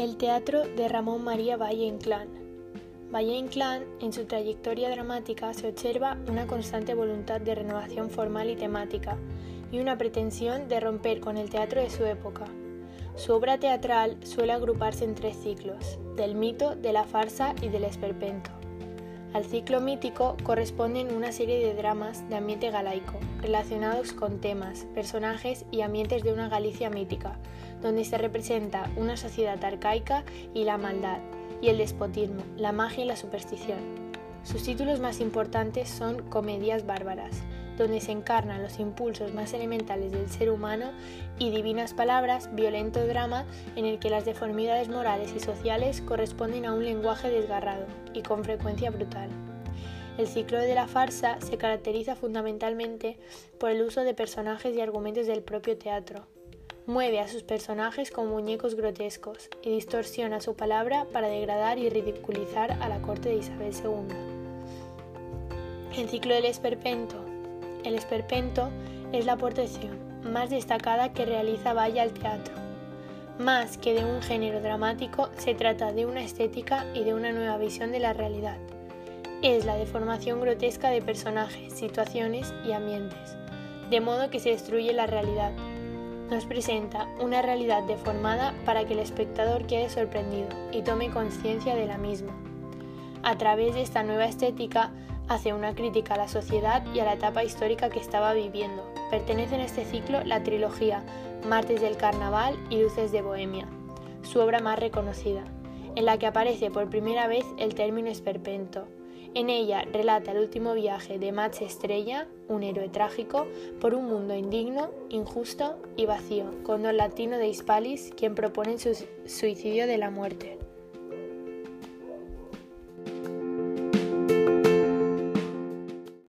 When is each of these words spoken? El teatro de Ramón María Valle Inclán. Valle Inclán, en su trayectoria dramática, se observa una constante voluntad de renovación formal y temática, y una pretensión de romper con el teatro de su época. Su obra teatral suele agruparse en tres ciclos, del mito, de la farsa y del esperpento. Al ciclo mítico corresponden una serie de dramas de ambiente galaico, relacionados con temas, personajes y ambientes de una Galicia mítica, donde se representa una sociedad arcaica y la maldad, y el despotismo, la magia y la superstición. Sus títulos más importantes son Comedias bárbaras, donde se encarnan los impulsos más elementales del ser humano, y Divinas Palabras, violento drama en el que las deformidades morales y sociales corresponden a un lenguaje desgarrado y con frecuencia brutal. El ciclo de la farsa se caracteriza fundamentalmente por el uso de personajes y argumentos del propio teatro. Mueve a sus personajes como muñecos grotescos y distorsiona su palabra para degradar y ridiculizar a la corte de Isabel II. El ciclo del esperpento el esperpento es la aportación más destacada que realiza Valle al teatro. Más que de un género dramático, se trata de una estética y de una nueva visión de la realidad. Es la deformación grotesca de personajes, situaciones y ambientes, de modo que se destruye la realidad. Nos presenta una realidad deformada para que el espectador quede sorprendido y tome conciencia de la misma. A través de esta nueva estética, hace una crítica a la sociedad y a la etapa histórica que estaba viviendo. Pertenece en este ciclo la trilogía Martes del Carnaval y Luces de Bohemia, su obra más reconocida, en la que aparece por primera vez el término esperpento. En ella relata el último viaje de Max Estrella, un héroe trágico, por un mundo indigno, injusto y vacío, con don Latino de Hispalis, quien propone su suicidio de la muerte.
El 0.00 0.16
teatro 0.16 0.62
de 0.66 0.88
Ramón 0.88 1.22
María 1.24 1.58
Valle 1.58 1.84
Inclán. 1.84 2.28
Valle 3.14 3.34
Inclán, 3.34 3.84
en 4.00 4.14
su 4.14 4.24
trayectoria 4.24 4.88
dramática, 4.88 5.52
se 5.52 5.68
observa 5.68 6.16
una 6.26 6.46
constante 6.46 6.94
voluntad 6.94 7.38
de 7.38 7.54
renovación 7.54 8.08
formal 8.08 8.48
y 8.48 8.56
temática, 8.56 9.18
y 9.70 9.78
una 9.78 9.98
pretensión 9.98 10.68
de 10.68 10.80
romper 10.80 11.20
con 11.20 11.36
el 11.36 11.50
teatro 11.50 11.82
de 11.82 11.90
su 11.90 12.06
época. 12.06 12.46
Su 13.14 13.34
obra 13.34 13.58
teatral 13.58 14.16
suele 14.22 14.54
agruparse 14.54 15.04
en 15.04 15.14
tres 15.14 15.36
ciclos, 15.36 15.98
del 16.16 16.34
mito, 16.34 16.76
de 16.76 16.94
la 16.94 17.04
farsa 17.04 17.54
y 17.60 17.68
del 17.68 17.84
esperpento. 17.84 18.50
Al 19.32 19.44
ciclo 19.44 19.80
mítico 19.80 20.36
corresponden 20.42 21.14
una 21.14 21.30
serie 21.30 21.64
de 21.64 21.74
dramas 21.74 22.28
de 22.28 22.34
ambiente 22.34 22.68
galaico, 22.72 23.14
relacionados 23.40 24.12
con 24.12 24.40
temas, 24.40 24.86
personajes 24.92 25.64
y 25.70 25.82
ambientes 25.82 26.24
de 26.24 26.32
una 26.32 26.48
Galicia 26.48 26.90
mítica, 26.90 27.38
donde 27.80 28.04
se 28.04 28.18
representa 28.18 28.90
una 28.96 29.16
sociedad 29.16 29.62
arcaica 29.64 30.24
y 30.52 30.64
la 30.64 30.78
maldad, 30.78 31.20
y 31.62 31.68
el 31.68 31.78
despotismo, 31.78 32.42
la 32.56 32.72
magia 32.72 33.04
y 33.04 33.06
la 33.06 33.14
superstición. 33.14 33.78
Sus 34.42 34.64
títulos 34.64 34.98
más 34.98 35.20
importantes 35.20 35.88
son 35.88 36.22
Comedias 36.28 36.84
bárbaras, 36.84 37.42
donde 37.80 38.00
se 38.00 38.12
encarnan 38.12 38.62
los 38.62 38.78
impulsos 38.78 39.32
más 39.32 39.54
elementales 39.54 40.12
del 40.12 40.28
ser 40.28 40.50
humano, 40.50 40.92
y 41.38 41.50
Divinas 41.50 41.94
Palabras, 41.94 42.54
violento 42.54 43.04
drama 43.06 43.46
en 43.74 43.86
el 43.86 43.98
que 43.98 44.10
las 44.10 44.26
deformidades 44.26 44.88
morales 44.88 45.32
y 45.34 45.40
sociales 45.40 46.02
corresponden 46.02 46.66
a 46.66 46.74
un 46.74 46.84
lenguaje 46.84 47.30
desgarrado 47.30 47.86
y 48.12 48.22
con 48.22 48.44
frecuencia 48.44 48.90
brutal. 48.90 49.30
El 50.18 50.26
ciclo 50.26 50.58
de 50.58 50.74
la 50.74 50.86
farsa 50.86 51.40
se 51.40 51.56
caracteriza 51.56 52.14
fundamentalmente 52.14 53.18
por 53.58 53.70
el 53.70 53.80
uso 53.82 54.02
de 54.02 54.12
personajes 54.12 54.76
y 54.76 54.80
argumentos 54.82 55.26
del 55.26 55.42
propio 55.42 55.78
teatro. 55.78 56.26
Mueve 56.86 57.20
a 57.20 57.28
sus 57.28 57.42
personajes 57.42 58.10
como 58.10 58.32
muñecos 58.32 58.74
grotescos 58.74 59.48
y 59.62 59.70
distorsiona 59.70 60.42
su 60.42 60.54
palabra 60.54 61.06
para 61.12 61.28
degradar 61.28 61.78
y 61.78 61.88
ridiculizar 61.88 62.72
a 62.72 62.88
la 62.88 63.00
corte 63.00 63.30
de 63.30 63.36
Isabel 63.36 63.72
II. 63.72 64.14
El 65.96 66.08
ciclo 66.10 66.34
del 66.34 66.44
esperpento 66.44 67.29
el 67.84 67.94
esperpento 67.94 68.70
es 69.12 69.26
la 69.26 69.32
aportación 69.32 69.98
más 70.22 70.50
destacada 70.50 71.12
que 71.12 71.24
realiza 71.24 71.72
Valle 71.72 72.00
al 72.00 72.12
teatro. 72.12 72.54
Más 73.38 73.78
que 73.78 73.94
de 73.94 74.04
un 74.04 74.20
género 74.20 74.60
dramático, 74.60 75.30
se 75.38 75.54
trata 75.54 75.92
de 75.92 76.04
una 76.04 76.22
estética 76.22 76.84
y 76.94 77.04
de 77.04 77.14
una 77.14 77.32
nueva 77.32 77.56
visión 77.56 77.90
de 77.90 78.00
la 78.00 78.12
realidad. 78.12 78.58
Es 79.42 79.64
la 79.64 79.76
deformación 79.76 80.40
grotesca 80.40 80.90
de 80.90 81.00
personajes, 81.00 81.72
situaciones 81.72 82.52
y 82.66 82.72
ambientes, 82.72 83.36
de 83.88 84.00
modo 84.00 84.28
que 84.28 84.40
se 84.40 84.50
destruye 84.50 84.92
la 84.92 85.06
realidad. 85.06 85.52
Nos 86.30 86.44
presenta 86.44 87.08
una 87.18 87.40
realidad 87.40 87.82
deformada 87.84 88.54
para 88.66 88.84
que 88.84 88.92
el 88.92 88.98
espectador 88.98 89.66
quede 89.66 89.88
sorprendido 89.88 90.48
y 90.70 90.82
tome 90.82 91.10
conciencia 91.10 91.74
de 91.74 91.86
la 91.86 91.96
misma. 91.96 92.36
A 93.22 93.36
través 93.38 93.74
de 93.74 93.82
esta 93.82 94.02
nueva 94.02 94.26
estética, 94.26 94.92
hace 95.30 95.54
una 95.54 95.76
crítica 95.76 96.14
a 96.14 96.18
la 96.18 96.28
sociedad 96.28 96.84
y 96.92 96.98
a 96.98 97.04
la 97.04 97.12
etapa 97.12 97.44
histórica 97.44 97.88
que 97.88 98.00
estaba 98.00 98.34
viviendo. 98.34 98.84
Pertenece 99.10 99.54
en 99.54 99.60
este 99.60 99.84
ciclo 99.84 100.24
la 100.24 100.42
trilogía 100.42 101.04
Martes 101.48 101.80
del 101.80 101.96
Carnaval 101.96 102.58
y 102.68 102.82
Luces 102.82 103.12
de 103.12 103.22
Bohemia, 103.22 103.68
su 104.22 104.40
obra 104.40 104.58
más 104.58 104.80
reconocida, 104.80 105.44
en 105.94 106.04
la 106.04 106.18
que 106.18 106.26
aparece 106.26 106.72
por 106.72 106.90
primera 106.90 107.28
vez 107.28 107.46
el 107.58 107.76
término 107.76 108.08
esperpento. 108.08 108.88
En 109.32 109.50
ella 109.50 109.84
relata 109.92 110.32
el 110.32 110.38
último 110.38 110.74
viaje 110.74 111.20
de 111.20 111.30
Max 111.30 111.62
Estrella, 111.62 112.26
un 112.48 112.64
héroe 112.64 112.88
trágico, 112.88 113.46
por 113.80 113.94
un 113.94 114.06
mundo 114.06 114.34
indigno, 114.34 114.90
injusto 115.10 115.76
y 115.96 116.06
vacío, 116.06 116.46
con 116.64 116.82
don 116.82 116.96
Latino 116.96 117.38
de 117.38 117.46
Hispalis, 117.46 118.10
quien 118.16 118.34
propone 118.34 118.80
su 118.80 119.06
suicidio 119.26 119.86
de 119.86 119.98
la 119.98 120.10
muerte. 120.10 120.58